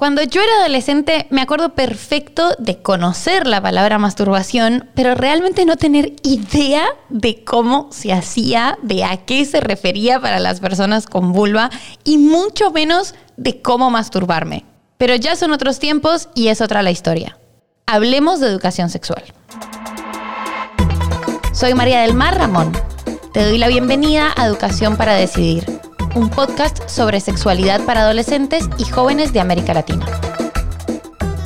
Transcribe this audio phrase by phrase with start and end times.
[0.00, 5.76] Cuando yo era adolescente me acuerdo perfecto de conocer la palabra masturbación, pero realmente no
[5.76, 11.34] tener idea de cómo se hacía, de a qué se refería para las personas con
[11.34, 11.68] vulva
[12.02, 14.64] y mucho menos de cómo masturbarme.
[14.96, 17.36] Pero ya son otros tiempos y es otra la historia.
[17.84, 19.22] Hablemos de educación sexual.
[21.52, 22.72] Soy María del Mar Ramón.
[23.34, 28.84] Te doy la bienvenida a Educación para Decidir un podcast sobre sexualidad para adolescentes y
[28.84, 30.06] jóvenes de América Latina.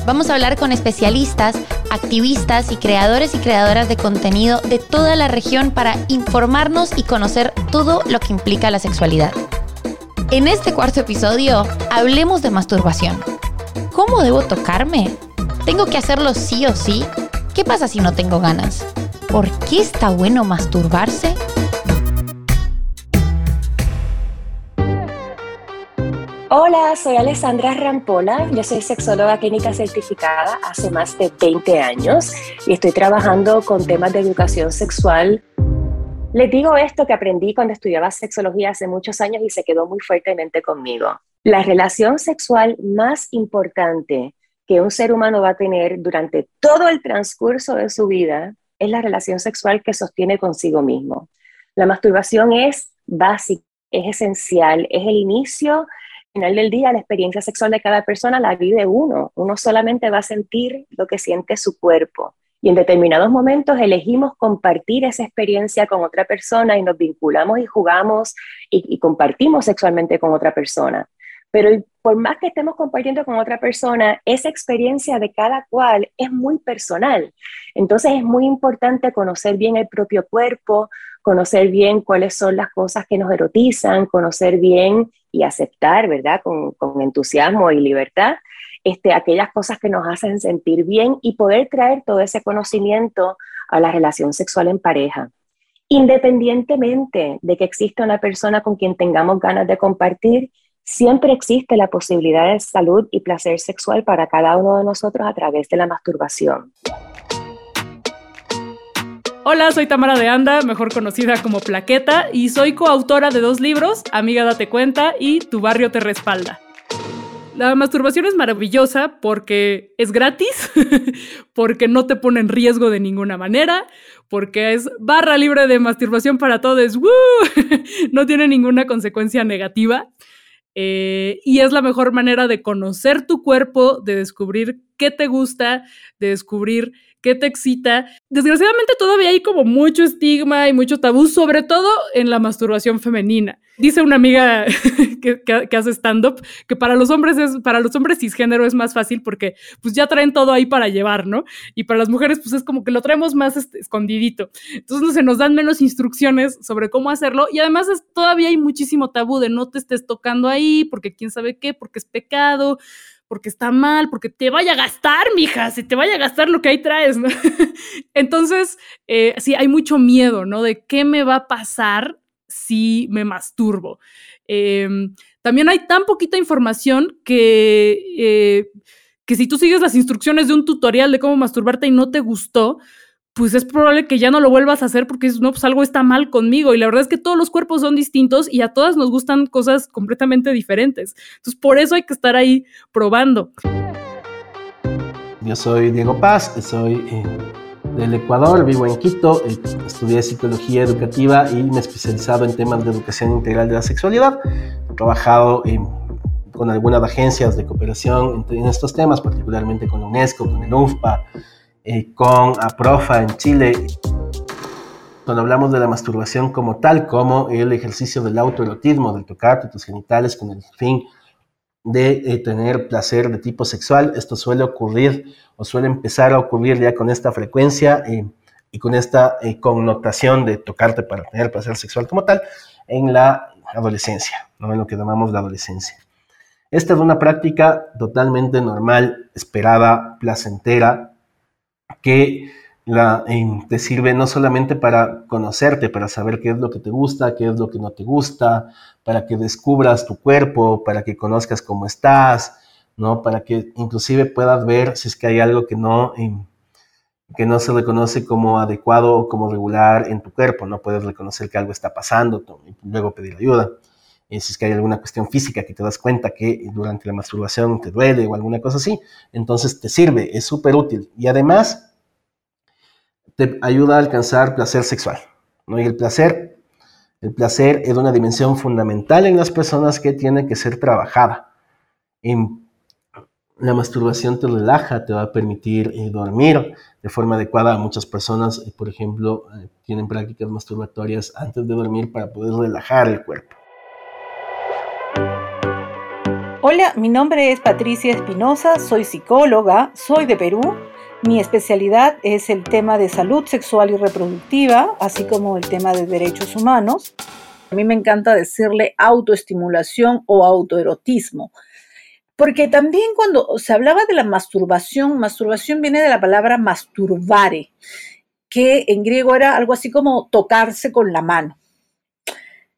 [0.05, 1.55] Vamos a hablar con especialistas,
[1.89, 7.53] activistas y creadores y creadoras de contenido de toda la región para informarnos y conocer
[7.71, 9.31] todo lo que implica la sexualidad.
[10.31, 13.19] En este cuarto episodio, hablemos de masturbación.
[13.93, 15.15] ¿Cómo debo tocarme?
[15.65, 17.05] ¿Tengo que hacerlo sí o sí?
[17.53, 18.85] ¿Qué pasa si no tengo ganas?
[19.29, 21.35] ¿Por qué está bueno masturbarse?
[26.57, 32.31] Hola, soy Alessandra Rampola, yo soy sexóloga clínica certificada hace más de 20 años
[32.65, 35.43] y estoy trabajando con temas de educación sexual.
[36.33, 39.99] Les digo esto que aprendí cuando estudiaba sexología hace muchos años y se quedó muy
[39.99, 41.19] fuertemente conmigo.
[41.43, 44.33] La relación sexual más importante
[44.65, 48.89] que un ser humano va a tener durante todo el transcurso de su vida es
[48.89, 51.27] la relación sexual que sostiene consigo mismo.
[51.75, 55.85] La masturbación es básica, es esencial, es el inicio
[56.35, 59.31] final del día, la experiencia sexual de cada persona la vive uno.
[59.35, 62.35] Uno solamente va a sentir lo que siente su cuerpo.
[62.61, 67.65] Y en determinados momentos elegimos compartir esa experiencia con otra persona y nos vinculamos y
[67.65, 68.35] jugamos
[68.69, 71.07] y, y compartimos sexualmente con otra persona.
[71.55, 71.69] Pero
[72.01, 76.59] por más que estemos compartiendo con otra persona, esa experiencia de cada cual es muy
[76.59, 77.33] personal.
[77.73, 80.89] Entonces es muy importante conocer bien el propio cuerpo,
[81.21, 86.41] conocer bien cuáles son las cosas que nos erotizan, conocer bien y aceptar, ¿verdad?
[86.43, 88.35] Con, entusiasmo y libertad,
[88.83, 93.37] este, aquellas cosas que nos hacen sentir bien y poder traer todo ese conocimiento
[93.69, 95.29] a la relación sexual en pareja.
[95.87, 100.51] Independientemente de que exista una persona con quien tengamos ganas de compartir,
[100.85, 105.33] siempre existe la posibilidad de salud y placer sexual para cada uno de nosotros a
[105.33, 106.71] través de la masturbación.
[109.43, 114.03] Hola, soy Tamara de Anda, mejor conocida como Plaqueta, y soy coautora de dos libros,
[114.11, 116.59] Amiga Date Cuenta y Tu Barrio Te Respalda.
[117.55, 120.71] La masturbación es maravillosa porque es gratis,
[121.53, 123.85] porque no te pone en riesgo de ninguna manera,
[124.29, 126.99] porque es barra libre de masturbación para todos,
[128.11, 130.09] no tiene ninguna consecuencia negativa.
[130.75, 135.83] Eh, y es la mejor manera de conocer tu cuerpo, de descubrir qué te gusta,
[136.19, 136.91] de descubrir
[137.25, 138.05] qué te excita.
[138.29, 143.59] Desgraciadamente todavía hay como mucho estigma y mucho tabú, sobre todo en la masturbación femenina.
[143.79, 144.65] Dice una amiga
[145.23, 149.23] que, hace stand-up que para los hombres es, para los hombres cisgénero es más fácil
[149.23, 151.45] porque pues ya traen todo ahí para llevar, ¿no?
[151.73, 154.51] Y para las mujeres pues es como que lo traemos más este, escondidito.
[154.75, 158.57] Entonces no se nos dan menos instrucciones sobre cómo hacerlo y además es, todavía hay
[158.57, 162.77] muchísimo tabú de no te estés tocando ahí porque quién sabe qué, porque es pecado
[163.27, 166.61] porque está mal, porque te vaya a gastar, mija, si te vaya a gastar lo
[166.61, 167.17] que ahí traes.
[168.13, 168.77] Entonces,
[169.07, 170.61] eh, sí, hay mucho miedo, ¿no?
[170.61, 173.99] De qué me va a pasar si me masturbo.
[174.47, 178.71] Em, también hay tan poquita información que, eh,
[179.25, 182.19] que si tú sigues las instrucciones de un tutorial de cómo masturbarte y no te
[182.19, 182.79] gustó,
[183.35, 186.03] pues es probable que ya no lo vuelvas a hacer porque no, pues algo está
[186.03, 186.73] mal conmigo.
[186.73, 189.45] Y la verdad es que todos los cuerpos son distintos y a todas nos gustan
[189.45, 191.15] cosas completamente diferentes.
[191.37, 192.63] Entonces, por eso hay que estar ahí
[192.93, 193.51] probando.
[195.41, 197.23] Yo soy Diego Paz, soy eh,
[197.97, 202.85] del Ecuador, vivo en Quito, eh, estudié psicología educativa y me he especializado en temas
[202.85, 204.39] de educación integral de la sexualidad.
[204.89, 205.61] He trabajado
[206.53, 211.25] con algunas agencias de cooperación en, estos temas, particularmente con UNESCO, con el UFPA,
[211.87, 213.73] eh, con APROFA en Chile,
[215.23, 219.85] cuando hablamos de la masturbación como tal, como el ejercicio del autoerotismo, del tocar tus
[219.85, 221.03] genitales con el fin
[221.83, 226.79] de eh, tener placer de tipo sexual, esto suele ocurrir o suele empezar a ocurrir
[226.79, 228.25] ya con esta frecuencia eh,
[228.71, 232.41] y con esta connotación de tocarte para tener placer sexual como tal
[232.87, 234.73] en la adolescencia, ¿no?
[234.73, 235.97] en lo que llamamos la adolescencia.
[236.71, 241.14] Esta es una práctica totalmente normal, esperada, placentera,
[242.01, 242.51] que
[242.85, 243.25] la,
[243.67, 247.47] te sirve no solamente para conocerte, para saber qué es lo que te gusta, qué
[247.47, 248.69] es lo que no te gusta,
[249.03, 252.57] para que descubras tu cuerpo, para que conozcas cómo estás,
[252.95, 253.21] ¿no?
[253.21, 256.13] Para que inclusive puedas ver si es que hay algo que no,
[257.35, 261.49] que no se reconoce como adecuado o como regular en tu cuerpo, no puedes reconocer
[261.49, 263.71] que algo está pasando y luego pedir ayuda.
[264.29, 267.79] Si es que hay alguna cuestión física que te das cuenta que durante la masturbación
[267.79, 268.99] te duele o alguna cosa así,
[269.31, 271.09] entonces te sirve, es súper útil.
[271.17, 271.93] Y además
[273.35, 275.17] te ayuda a alcanzar placer sexual.
[275.67, 275.79] ¿no?
[275.79, 276.59] Y el placer,
[277.21, 281.51] el placer es una dimensión fundamental en las personas que tiene que ser trabajada.
[282.21, 282.65] En
[283.57, 287.77] la masturbación te relaja, te va a permitir eh, dormir de forma adecuada.
[287.77, 293.07] Muchas personas, eh, por ejemplo, eh, tienen prácticas masturbatorias antes de dormir para poder relajar
[293.07, 293.55] el cuerpo.
[296.67, 300.61] Hola, mi nombre es Patricia Espinosa, soy psicóloga, soy de Perú.
[301.21, 306.07] Mi especialidad es el tema de salud sexual y reproductiva, así como el tema de
[306.07, 307.13] derechos humanos.
[307.69, 311.51] A mí me encanta decirle autoestimulación o autoerotismo,
[312.35, 317.73] porque también cuando se hablaba de la masturbación, masturbación viene de la palabra masturbare,
[318.49, 321.59] que en griego era algo así como tocarse con la mano.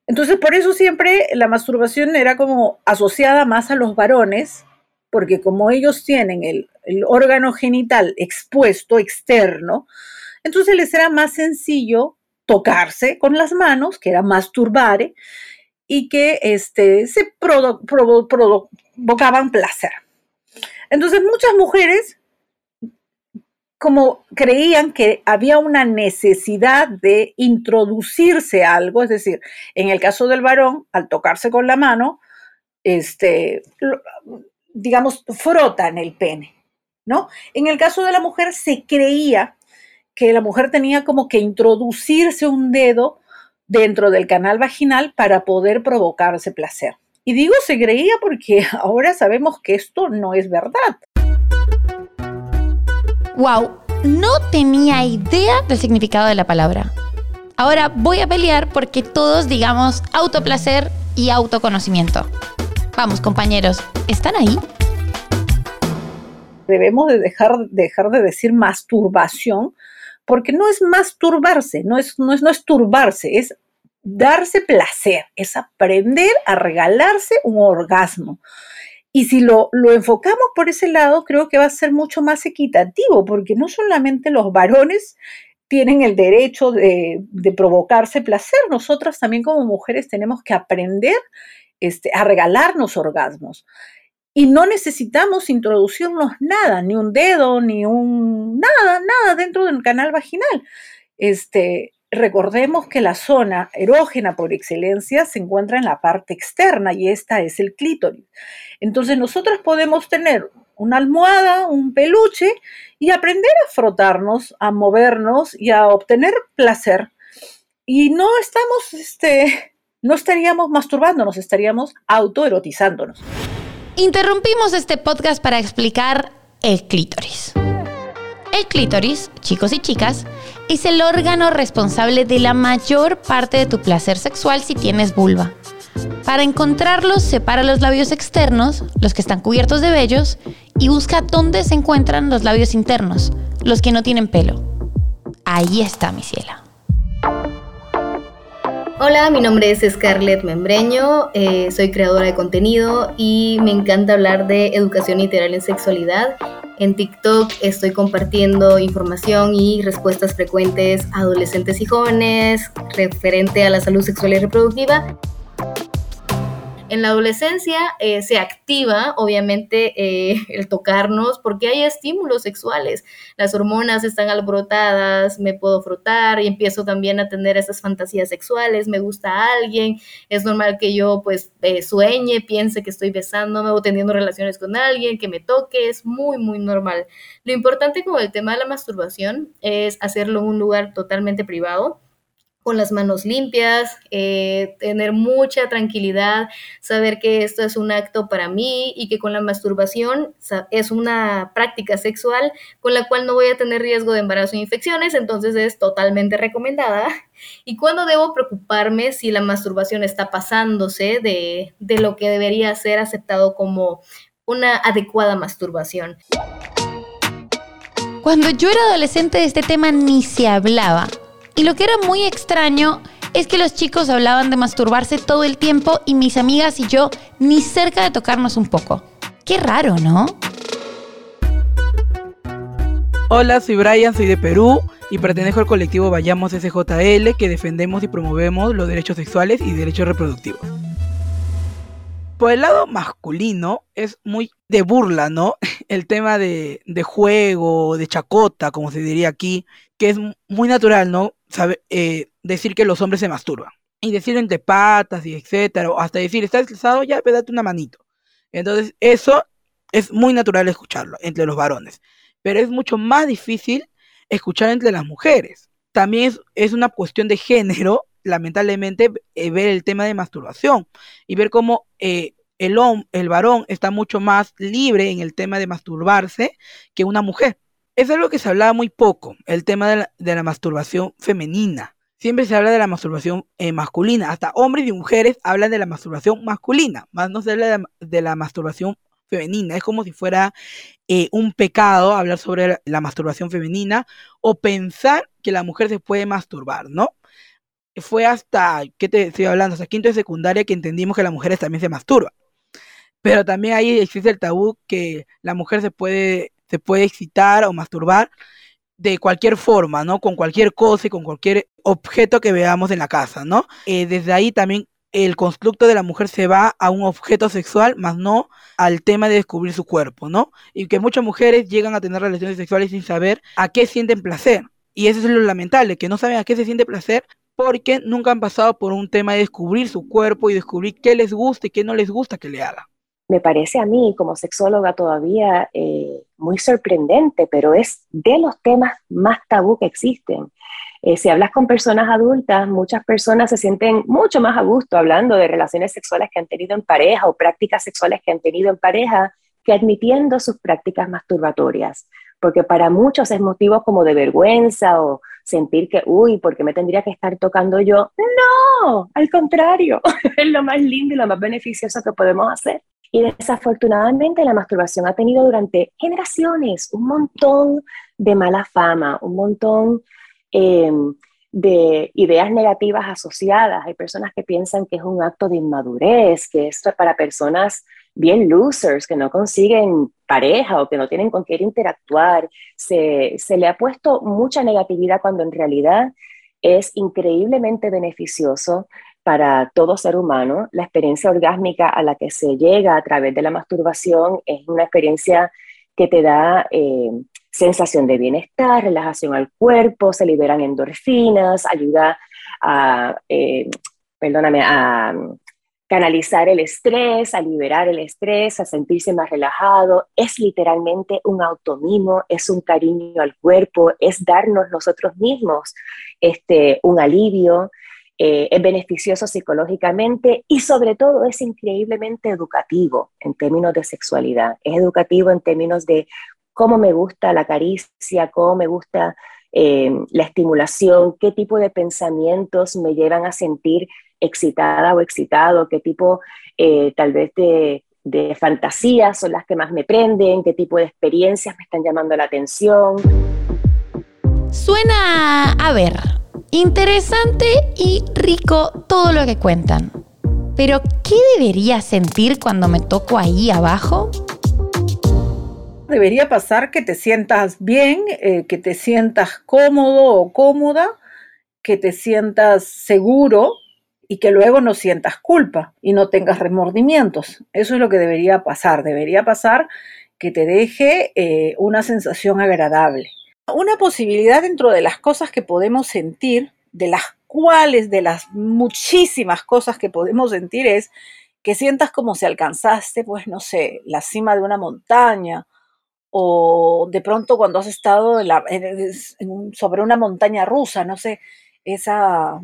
[0.07, 4.65] Entonces, por eso siempre la masturbación era como asociada más a los varones,
[5.09, 6.69] porque como ellos tienen el,
[7.05, 9.87] órgano genital expuesto, externo,
[10.43, 12.15] entonces les era más sencillo
[12.45, 15.13] tocarse con las manos, que era masturbare,
[15.85, 17.33] y que este, se
[17.77, 19.91] provocaban placer.
[20.89, 22.16] Entonces muchas mujeres
[23.77, 29.39] como creían que había una necesidad de introducirse algo, es decir,
[29.75, 32.19] en el caso del varón, al tocarse con la mano,
[32.83, 33.61] este,
[34.73, 36.55] digamos, frotan el pene,
[37.05, 37.27] ¿no?
[37.53, 39.55] En el caso de la mujer se creía
[40.15, 43.19] que la mujer tenía como que introducirse un dedo
[43.67, 46.95] dentro del canal vaginal para poder provocarse placer.
[47.23, 50.97] Y digo se creía porque ahora sabemos que esto no es verdad.
[53.37, 56.91] Wow, no tenía idea del significado de la palabra.
[57.55, 62.25] Ahora voy a pelear porque todos digamos autoplacer y autoconocimiento.
[62.97, 64.57] Vamos, compañeros, ¿están ahí?
[66.67, 69.75] Debemos de dejar, dejar de decir masturbación
[70.25, 73.55] porque no es masturbarse, no es, no, es, no es turbarse, es
[74.01, 78.39] darse placer, es aprender a regalarse un orgasmo.
[79.17, 83.25] Y si lo, enfocamos por ese lado, creo que va a ser mucho más equitativo,
[83.25, 85.17] porque no solamente los varones
[85.67, 87.25] tienen el derecho de,
[87.57, 91.17] provocarse placer, nosotras también como mujeres tenemos que aprender
[91.79, 93.65] este, a regalarnos orgasmos.
[94.35, 100.11] Y no necesitamos introducirnos nada, ni un dedo, ni un nada, nada dentro del canal
[100.11, 100.61] vaginal.
[101.17, 107.09] Este, recordemos que la zona erógena por excelencia se encuentra en la parte externa y
[107.09, 108.25] esta es el clítoris.
[108.79, 112.53] Entonces nosotros podemos tener una almohada, un peluche
[112.99, 117.11] y aprender a frotarnos, a movernos y a obtener placer.
[117.85, 123.21] Y no estamos, este, no estaríamos masturbándonos, estaríamos autoerotizándonos.
[123.95, 126.31] Interrumpimos este podcast para explicar
[126.61, 127.53] el clítoris.
[128.53, 130.25] El clítoris, chicos y chicas,
[130.69, 135.53] es el órgano responsable de la mayor parte de tu placer sexual si tienes vulva.
[136.25, 140.37] Para encontrarlos, separa los labios externos, los que están cubiertos de vellos,
[140.79, 143.31] y busca dónde se encuentran los labios internos,
[143.63, 144.63] los que no tienen pelo.
[145.45, 146.66] Ahí está mi ciela.
[148.99, 154.47] Hola, mi nombre es Scarlett Membreño, eh, soy creadora de contenido y me encanta hablar
[154.47, 156.35] de educación integral en sexualidad.
[156.79, 163.81] En TikTok estoy compartiendo información y respuestas frecuentes a adolescentes y jóvenes referente a la
[163.81, 165.15] salud sexual y reproductiva
[166.89, 169.93] en la adolescencia eh, se activa, obviamente,
[170.31, 173.03] eh, el tocarnos porque hay estímulos sexuales.
[173.35, 178.87] Las hormonas están alborotadas, me puedo frotar y empiezo también a tener esas fantasías sexuales,
[178.87, 183.71] me gusta a alguien, es normal que yo pues eh, sueñe, piense que estoy besándome
[183.71, 187.05] o teniendo relaciones con alguien, que me toque, es muy, muy normal.
[187.43, 192.01] Lo importante con el tema de la masturbación es hacerlo en un lugar totalmente privado
[192.67, 196.49] con las manos limpias, eh, tener mucha tranquilidad,
[196.81, 200.35] saber que esto es un acto para mí y que con la masturbación
[200.69, 204.59] es una práctica sexual con la cual no voy a tener riesgo de embarazo e
[204.59, 207.07] infecciones, entonces es totalmente recomendada.
[207.63, 212.99] ¿Y cuándo debo preocuparme si la masturbación está pasándose de, de lo que debería ser
[212.99, 214.01] aceptado como
[214.45, 216.17] una adecuada masturbación?
[218.23, 221.07] Cuando yo era adolescente de este tema ni se hablaba.
[221.57, 223.01] Y lo que era muy extraño
[223.33, 227.09] es que los chicos hablaban de masturbarse todo el tiempo y mis amigas y yo
[227.39, 229.03] ni cerca de tocarnos un poco.
[229.43, 230.27] Qué raro, ¿no?
[233.29, 238.07] Hola, soy Brian, soy de Perú y pertenezco al colectivo Vayamos SJL que defendemos y
[238.07, 240.61] promovemos los derechos sexuales y derechos reproductivos.
[242.37, 245.55] por el lado masculino es muy de burla, ¿no?
[245.87, 249.65] El tema de, de juego, de chacota, como se diría aquí,
[249.97, 251.35] que es muy natural, ¿no?
[251.49, 253.71] Sabe, eh, decir que los hombres se masturban.
[253.99, 257.99] Y decir entre patas y etcétera, o hasta decir, estás estresado, ya, pedate una manito.
[258.51, 259.43] Entonces, eso
[259.91, 262.01] es muy natural escucharlo entre los varones.
[262.41, 263.89] Pero es mucho más difícil
[264.29, 265.69] escuchar entre las mujeres.
[265.91, 270.87] También es, una cuestión de género, lamentablemente, eh, ver el tema de masturbación
[271.25, 272.77] y ver cómo eh, el,
[273.11, 276.57] el varón está mucho más libre en el tema de masturbarse
[276.93, 277.57] que una mujer.
[277.97, 281.95] Es algo que se hablaba muy poco, el tema de la, masturbación femenina.
[282.19, 284.29] Siempre se habla de la masturbación eh, masculina.
[284.29, 288.35] Hasta hombres y mujeres hablan de la masturbación masculina, más no se habla de, la
[288.35, 289.75] masturbación femenina.
[289.75, 290.53] Es como si fuera
[291.07, 294.05] eh, un pecado hablar sobre la, masturbación femenina
[294.41, 297.09] o pensar que la mujer se puede masturbar, ¿no?
[297.95, 299.73] Fue hasta, ¿qué te estoy hablando?
[299.73, 302.33] Hasta quinto de secundaria que entendimos que las mujeres también se masturban.
[303.21, 307.73] Pero también ahí existe el tabú que la mujer se puede, se puede excitar o
[307.73, 308.29] masturbar
[308.97, 310.19] de cualquier forma, ¿no?
[310.19, 313.67] Con cualquier cosa y con cualquier objeto que veamos en la casa, ¿no?
[313.85, 317.95] Eh, desde ahí también el constructo de la mujer se va a un objeto sexual,
[317.97, 320.51] más no al tema de descubrir su cuerpo, ¿no?
[320.73, 324.63] Y que muchas mujeres llegan a tener relaciones sexuales sin saber a qué sienten placer.
[324.93, 327.23] Y eso es lo lamentable, que no saben a qué se siente placer
[327.55, 331.33] porque nunca han pasado por un tema de descubrir su cuerpo y descubrir qué les
[331.33, 332.89] gusta y qué no les gusta que le haga
[333.27, 338.93] me parece a mí como sexóloga todavía eh, muy sorprendente, pero es de los temas
[339.09, 340.51] más tabú que existen.
[341.01, 345.35] Eh, si hablas con personas adultas, muchas personas se sienten mucho más a gusto hablando
[345.35, 348.77] de relaciones sexuales que han tenido en pareja o prácticas sexuales que han tenido en
[348.77, 352.07] pareja que admitiendo sus prácticas masturbatorias,
[352.39, 356.73] porque para muchos es motivo como de vergüenza o sentir que, uy, ¿por qué me
[356.73, 358.11] tendría que estar tocando yo?
[358.17, 360.01] No, al contrario,
[360.37, 362.81] es lo más lindo y lo más beneficioso que podemos hacer.
[363.11, 367.83] Y desafortunadamente la masturbación ha tenido durante generaciones un montón
[368.17, 370.01] de mala fama, un montón
[370.51, 371.13] em,
[371.51, 373.85] de ideas negativas asociadas.
[373.85, 377.85] Hay personas que piensan que es un acto de inmadurez, que esto es para personas
[378.13, 382.49] bien losers, que no consiguen pareja o que no tienen con quién interactuar.
[382.75, 386.13] Se, se le ha puesto mucha negatividad cuando en realidad
[386.61, 388.87] es increíblemente beneficioso
[389.27, 390.69] para todo ser humano.
[390.71, 394.83] La experiencia orgásmica a la que se llega a través de la masturbación es una
[394.83, 395.51] experiencia
[395.97, 397.11] que te da eh,
[397.51, 402.17] sensación de bienestar, relajación al cuerpo, se liberan endorfinas, ayuda
[402.61, 403.69] a, eh,
[404.17, 405.13] perdóname, a
[405.89, 410.07] canalizar el estrés, a liberar el estrés, a sentirse más relajado.
[410.15, 415.75] Es literalmente un automimo, es un cariño al cuerpo, es darnos nosotros mismos
[416.21, 417.71] este, un alivio.
[418.19, 424.57] Eh, es beneficioso psicológicamente y sobre todo es increíblemente educativo en términos de sexualidad.
[424.63, 426.07] Es educativo en términos de
[426.51, 429.15] cómo me gusta la caricia, cómo me gusta
[429.51, 433.87] eh, la estimulación, qué tipo de pensamientos me llevan a sentir
[434.19, 436.21] excitada o excitado, qué tipo
[436.57, 440.85] eh, tal vez de, de fantasías son las que más me prenden, qué tipo de
[440.85, 442.95] experiencias me están llamando la atención.
[444.49, 446.16] Suena, a ver,
[446.51, 449.91] Interesante y rico todo lo que cuentan.
[450.55, 454.09] Pero, ¿qué debería sentir cuando me toco ahí abajo?
[455.89, 460.87] Debería pasar que te sientas bien, eh, que te sientas cómodo o cómoda,
[461.61, 463.51] que te sientas seguro
[464.07, 467.43] y que luego no sientas culpa y no tengas remordimientos.
[467.51, 468.83] Eso es lo que debería pasar.
[468.83, 469.67] Debería pasar
[470.17, 473.11] que te deje eh, una sensación agradable.
[473.53, 479.43] Una posibilidad dentro de las cosas que podemos sentir, de las cuales, de las muchísimas
[479.43, 480.91] cosas que podemos sentir, es
[481.43, 485.47] que sientas como si alcanzaste, pues no sé, la cima de una montaña,
[486.09, 488.19] o de pronto cuando has estado
[489.53, 491.21] sobre una montaña rusa, no sé,
[491.63, 492.41] esa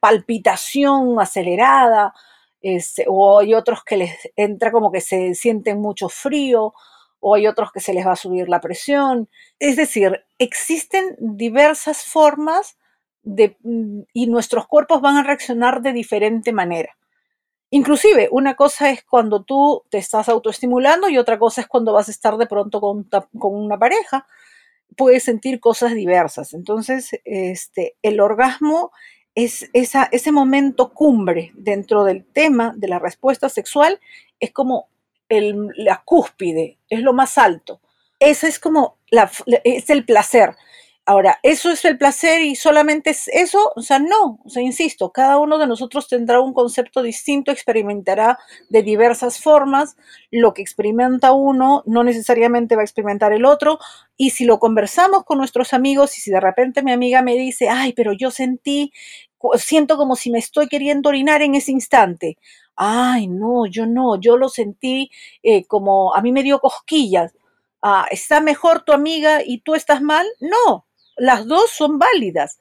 [0.00, 2.14] palpitación acelerada,
[2.60, 6.74] este, o hay otros que les entra como que se sienten mucho frío,
[7.22, 9.28] o hay otros que se les va a subir la presión.
[9.60, 12.76] Es decir, existen diversas formas
[13.22, 16.96] de, mm, y nuestros cuerpos van a reaccionar de diferente manera.
[17.70, 22.08] Inclusive, una cosa es cuando tú te estás autoestimulando y otra cosa es cuando vas
[22.08, 24.26] a estar de pronto con, con una pareja.
[24.96, 26.52] Puedes sentir cosas diversas.
[26.54, 28.90] Entonces, este, el orgasmo
[29.34, 34.00] es esa, ese momento cumbre dentro del tema de la respuesta sexual,
[34.40, 34.88] es como
[35.76, 37.80] la cúspide, es lo más alto.
[38.18, 38.98] Eso es como
[39.64, 40.54] es el placer.
[41.04, 43.72] Ahora, ¿eso es el placer y solamente es eso?
[43.74, 48.84] O sea, no, o insisto, cada uno de nosotros tendrá un concepto distinto, experimentará de
[48.84, 49.96] diversas formas,
[50.30, 53.80] lo que experimenta uno no necesariamente va a experimentar el otro,
[54.16, 57.68] y si lo conversamos con nuestros amigos y si de repente mi amiga me dice,
[57.68, 58.92] ay, pero yo sentí,
[59.56, 62.36] siento como si me estoy queriendo orinar en ese instante.
[62.76, 65.10] Ay, no, yo no, yo lo sentí
[65.42, 67.34] eh, como, a mí me dio cosquillas.
[67.82, 70.26] Ah, ¿Está mejor tu amiga y tú estás mal?
[70.40, 70.86] No,
[71.16, 72.60] las dos son válidas,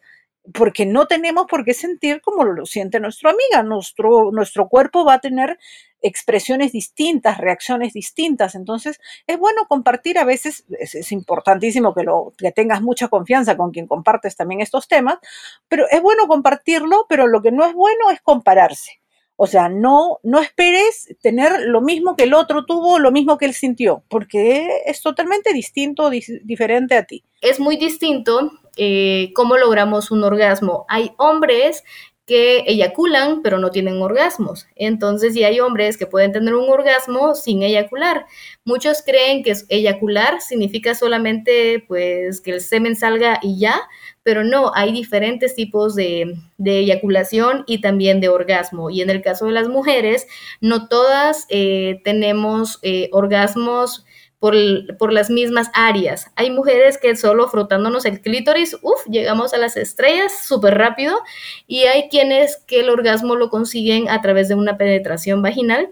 [0.53, 3.63] porque no tenemos por qué sentir como lo siente nuestra amiga.
[3.63, 5.59] Nuestro, nuestro cuerpo va a tener
[6.01, 8.55] expresiones distintas, reacciones distintas.
[8.55, 13.71] Entonces, es bueno compartir a veces, es, importantísimo que, lo, que tengas mucha confianza con
[13.71, 15.19] quien compartes también estos temas,
[15.67, 19.00] pero es bueno compartirlo, pero lo que no es bueno es compararse.
[19.43, 23.45] O sea, no, no esperes tener lo mismo que el otro tuvo, lo mismo que
[23.45, 27.23] él sintió, porque es totalmente distinto, diferente a ti.
[27.41, 30.85] Es muy distinto eh, cómo logramos un orgasmo.
[30.89, 31.83] Hay hombres
[32.31, 34.65] que eyaculan pero no tienen orgasmos.
[34.77, 38.25] Entonces, sí hay hombres que pueden tener un orgasmo sin eyacular.
[38.63, 43.81] Muchos creen que eyacular significa solamente pues que el semen salga y ya,
[44.23, 48.89] pero no, hay diferentes tipos de, eyaculación y también de orgasmo.
[48.89, 50.25] Y en el caso de las mujeres,
[50.61, 54.05] no todas eh, tenemos eh, orgasmos
[54.41, 56.31] por, las mismas áreas.
[56.35, 61.19] Hay mujeres que solo frotándonos el clítoris, uff, llegamos a las estrellas súper rápido.
[61.67, 65.91] Y hay quienes que el orgasmo lo consiguen a través de una penetración vaginal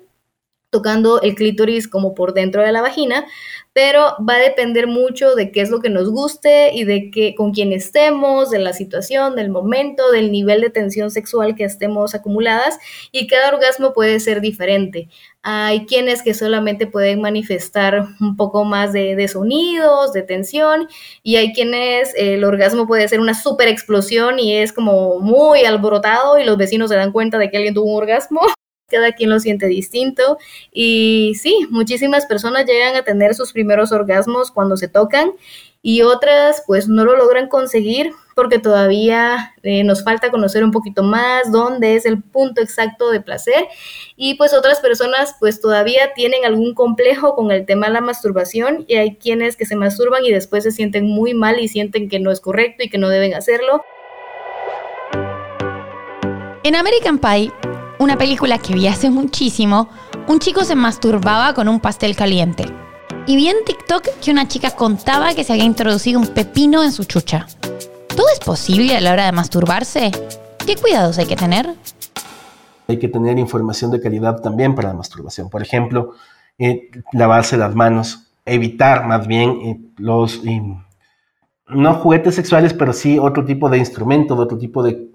[0.69, 3.25] tocando el clítoris como por dentro de la vagina,
[3.73, 7.33] pero va a depender mucho de qué es lo que nos guste y de qué,
[7.33, 12.13] con quién estemos, de la situación, del momento, del nivel de tensión sexual que estemos
[12.13, 12.77] acumuladas
[13.11, 15.09] y cada orgasmo puede ser diferente.
[15.41, 20.87] Hay quienes que solamente pueden manifestar un poco más de, de sonidos, de tensión,
[21.23, 26.37] y hay quienes el orgasmo puede ser una super explosión y es como muy alborotado
[26.37, 28.41] y los vecinos se dan cuenta de que alguien tuvo un orgasmo.
[28.89, 30.39] Cada quien lo siente distinto.
[30.71, 35.31] Y sí, muchísimas personas llegan a tener sus primeros orgasmos cuando se tocan
[35.81, 41.03] y otras pues no lo logran conseguir porque todavía eh, nos falta conocer un poquito
[41.03, 43.67] más dónde es el punto exacto de placer
[44.15, 48.85] y pues otras personas pues todavía tienen algún complejo con el tema de la masturbación
[48.87, 52.19] y hay quienes que se masturban y después se sienten muy mal y sienten que
[52.19, 53.83] no es correcto y que no deben hacerlo.
[56.63, 57.51] En American Pie
[57.99, 59.89] una película que vi hace muchísimo,
[60.27, 62.65] un chico se masturbaba con un pastel caliente.
[63.29, 66.91] Y vi en TikTok que una chica contaba que se había introducido un pepino en
[66.91, 67.45] su chucha.
[68.07, 70.09] ¿Todo es posible a la hora de masturbarse?
[70.65, 71.75] ¿Qué cuidados hay que tener?
[72.87, 75.47] Hay que tener información de calidad también para la masturbación.
[75.47, 76.13] Por ejemplo,
[76.57, 80.63] eh, lavarse las manos, evitar más bien eh, los eh,
[81.67, 85.07] no juguetes sexuales, pero sí otro tipo de instrumento, otro tipo de,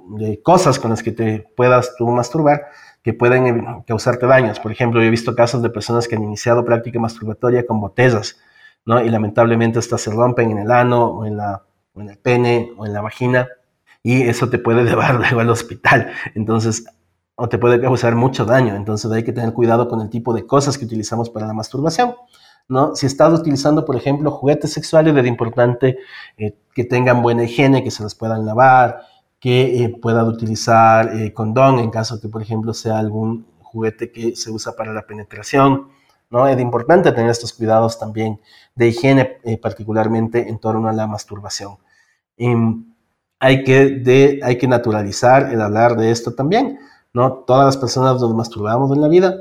[0.45, 2.63] cosas con las que te puedas tú masturbar
[3.05, 4.59] que pueden causarte daños.
[4.59, 8.41] Por ejemplo, he visto casos de personas que han iniciado práctica masturbatoria con botellas,
[8.87, 9.01] ¿no?
[9.05, 11.63] Y lamentablemente estas se rompen en el ano o en, la,
[11.93, 13.47] o en el pene o en la vagina
[14.03, 16.13] y eso te puede llevar luego al hospital.
[16.35, 16.87] Entonces,
[17.35, 18.75] o te puede causar mucho daño.
[18.75, 22.15] Entonces hay que tener cuidado con el tipo de cosas que utilizamos para la masturbación.
[22.69, 22.97] ¿no?
[22.97, 25.99] Si estás utilizando, por ejemplo, juguetes sexuales, es importante
[26.39, 29.03] eh, que tengan buena higiene, que se los puedan lavar,
[29.45, 34.35] que eh, puedan utilizar eh, condón en caso que, por ejemplo, sea algún juguete que
[34.37, 35.89] se usa para la penetración.
[36.31, 36.49] ¿no?
[36.49, 38.41] Es importante tener estos cuidados también
[38.75, 41.77] de higiene, particularmente en torno a la masturbación.
[42.39, 42.87] Em,
[43.39, 46.79] hay, que hay que naturalizar el hablar de esto también.
[47.13, 47.45] ¿no?
[47.47, 49.37] Todas las personas nos masturbamos en la vida,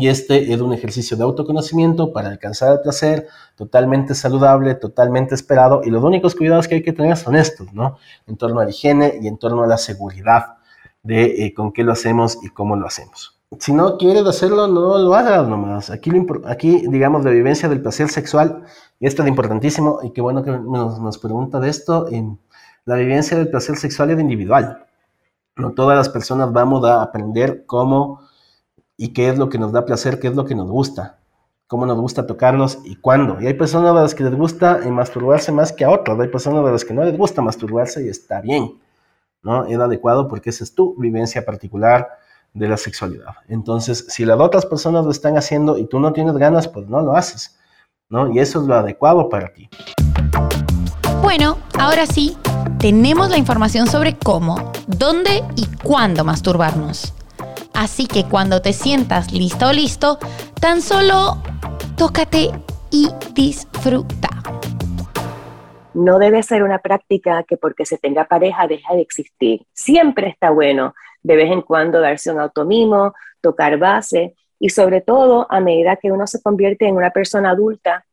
[0.00, 5.82] y este es un ejercicio de autoconocimiento para alcanzar el placer totalmente saludable, totalmente esperado.
[5.84, 7.98] Y los únicos cuidados que hay que tener son estos, ¿no?
[8.26, 10.56] En torno a la higiene y en torno a la seguridad
[11.02, 13.38] de eh, con qué lo hacemos y cómo lo hacemos.
[13.60, 15.90] Si no quieres hacerlo, no lo hagas nomás.
[15.90, 16.10] Aquí,
[16.46, 18.64] aquí digamos, la vivencia del placer sexual,
[18.98, 22.40] y esto es importantísimo, y qué bueno que nos, nos pregunta de esto, en
[22.84, 24.84] la vivencia del placer sexual es individual.
[25.56, 28.20] No todas las personas vamos a aprender cómo
[28.96, 31.18] y qué es lo que nos da placer, qué es lo que nos gusta,
[31.66, 33.40] cómo nos gusta tocarnos y cuándo.
[33.40, 36.66] Y hay personas a las que les gusta masturbarse más que a otras, hay personas
[36.66, 38.78] a las que no les gusta masturbarse y está bien,
[39.42, 39.66] ¿no?
[39.66, 42.08] Es adecuado porque esa es tu vivencia particular
[42.54, 43.34] de la sexualidad.
[43.48, 47.02] Entonces, si las otras personas lo están haciendo y tú no tienes ganas, pues no
[47.02, 47.58] lo haces,
[48.08, 48.32] ¿no?
[48.32, 49.68] Y eso es lo adecuado para ti.
[51.22, 52.36] Bueno, ahora sí,
[52.78, 57.15] tenemos la información sobre cómo, dónde y cuándo masturbarnos.
[57.76, 60.18] Así que cuando te sientas lista o listo,
[60.60, 61.42] tan solo
[61.96, 62.50] tócate
[62.90, 64.28] y disfruta.
[65.92, 69.62] no debe ser una práctica que porque se tenga pareja deja de existir.
[69.72, 75.46] Siempre está bueno de vez en cuando darse un automimo, tocar base y sobre todo
[75.50, 78.04] a medida que uno se convierte en una persona adulta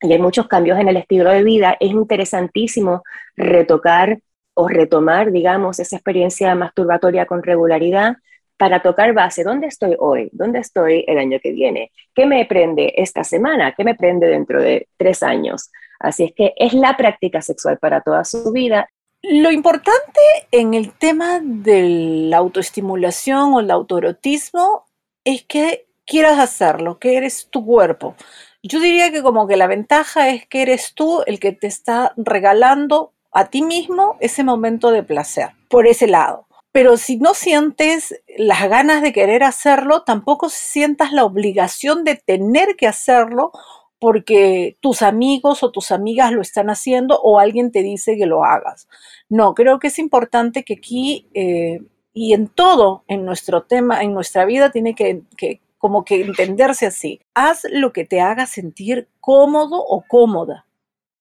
[0.00, 3.02] y hay muchos cambios en el estilo de vida, es interesantísimo
[3.36, 4.18] retocar
[4.54, 8.16] o retomar, digamos, esa experiencia masturbatoria con regularidad
[8.60, 9.42] para tocar base.
[9.42, 10.28] ¿Dónde estoy hoy?
[10.32, 11.92] ¿Dónde estoy el año que viene?
[12.14, 13.72] ¿Qué me prende esta semana?
[13.74, 15.70] ¿Qué me prende dentro de tres años?
[15.98, 18.86] Así es que es la práctica sexual para toda su vida.
[19.22, 20.20] Lo importante
[20.52, 24.84] en el tema de la autoestimulación o el autoerotismo
[25.24, 28.14] es que quieras hacerlo, que eres tu cuerpo.
[28.62, 32.12] Yo diría que como que la ventaja es que eres tú el que te está
[32.18, 36.46] regalando a ti mismo ese momento de placer, por ese lado.
[36.72, 42.76] Pero si no sientes las ganas de querer hacerlo, tampoco sientas la obligación de tener
[42.76, 43.52] que hacerlo
[43.98, 48.44] porque tus amigos o tus amigas lo están haciendo o alguien te dice que lo
[48.44, 48.88] hagas.
[49.28, 51.80] No, creo que es importante que aquí eh,
[52.12, 56.86] y en todo, en nuestro tema, en nuestra vida, tiene que, que como que entenderse
[56.86, 57.20] así.
[57.34, 60.66] Haz lo que te haga sentir cómodo o cómoda,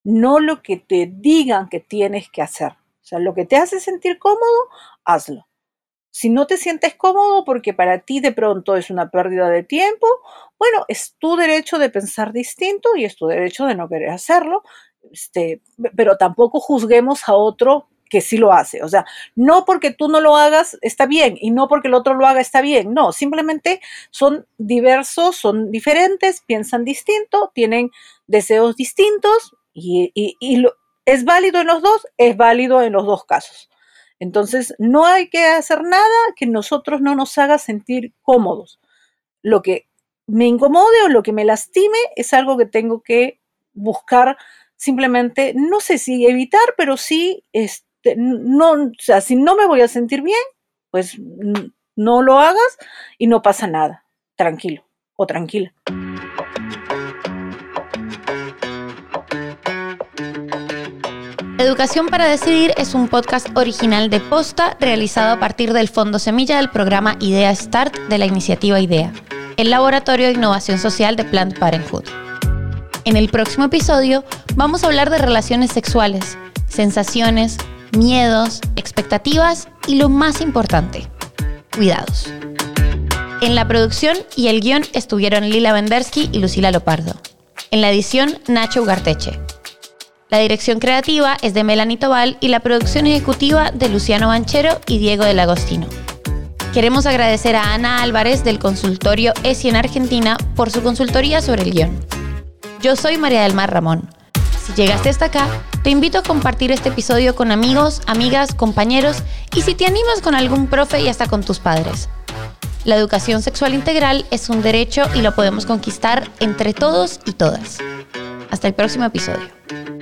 [0.04, 2.74] no lo que te digan que tienes que hacer.
[3.10, 4.70] Sea, lo que te hace sentir cómodo,
[5.04, 5.48] hazlo.
[6.12, 10.08] Si no te sientes cómodo porque para ti de pronto es una pérdida de tiempo,
[10.60, 14.64] bueno, es tu derecho de pensar distinto y es tu derecho de no querer hacerlo,
[15.12, 15.62] este,
[15.96, 18.84] pero tampoco juzguemos a otro que sí lo hace.
[18.84, 22.14] O sea, no porque tú no lo hagas está bien y no porque el otro
[22.14, 22.94] lo haga está bien.
[22.94, 27.90] No, simplemente son diversos, son diferentes, piensan distinto, tienen
[28.28, 30.12] deseos distintos y,
[31.10, 33.70] es válido en los dos, es válido en los dos casos.
[34.20, 36.04] Entonces, no hay que hacer nada
[36.36, 38.80] que nosotros no nos haga sentir cómodos.
[39.42, 39.90] Lo que
[40.28, 43.40] me incomode o lo que me lastime es algo que tengo que
[43.74, 44.38] buscar
[44.76, 49.82] simplemente, no sé si evitar, pero sí este, no, o sea, si no me voy
[49.82, 50.38] a sentir bien,
[50.92, 51.18] pues
[51.96, 52.78] no lo hagas
[53.18, 54.06] y no pasa nada.
[54.36, 55.74] Tranquilo o tranquila.
[61.60, 66.56] Educación para Decidir es un podcast original de Posta realizado a partir del Fondo Semilla
[66.56, 69.12] del programa Idea Start de la iniciativa IDEA,
[69.58, 72.06] el Laboratorio de Innovación Social de Planned Parenthood.
[73.04, 74.24] En el próximo episodio
[74.56, 76.38] vamos a hablar de relaciones sexuales,
[76.70, 77.58] sensaciones,
[77.92, 81.10] miedos, expectativas y lo más importante,
[81.76, 82.28] cuidados.
[83.42, 87.20] En la producción y el guion estuvieron Lila Vendersky y Lucila Lopardo.
[87.70, 89.38] En la edición, Nacho Ugarteche.
[90.30, 95.00] La dirección creativa es de Melanie Tobal y la producción ejecutiva de Luciano Banchero y
[95.00, 95.88] Diego del Agostino.
[96.72, 101.72] Queremos agradecer a Ana Álvarez del consultorio ESI en Argentina por su consultoría sobre el
[101.72, 102.06] guion.
[102.80, 104.08] Yo soy María del Mar Ramón.
[104.64, 105.48] Si llegaste hasta acá,
[105.82, 109.24] te invito a compartir este episodio con amigos, amigas, compañeros
[109.56, 112.08] y si te animas con algún profe y hasta con tus padres.
[112.86, 117.80] La educación sexual integral es un derecho y lo podemos conquistar entre todos y todas.
[118.52, 119.99] Hasta el próximo episodio.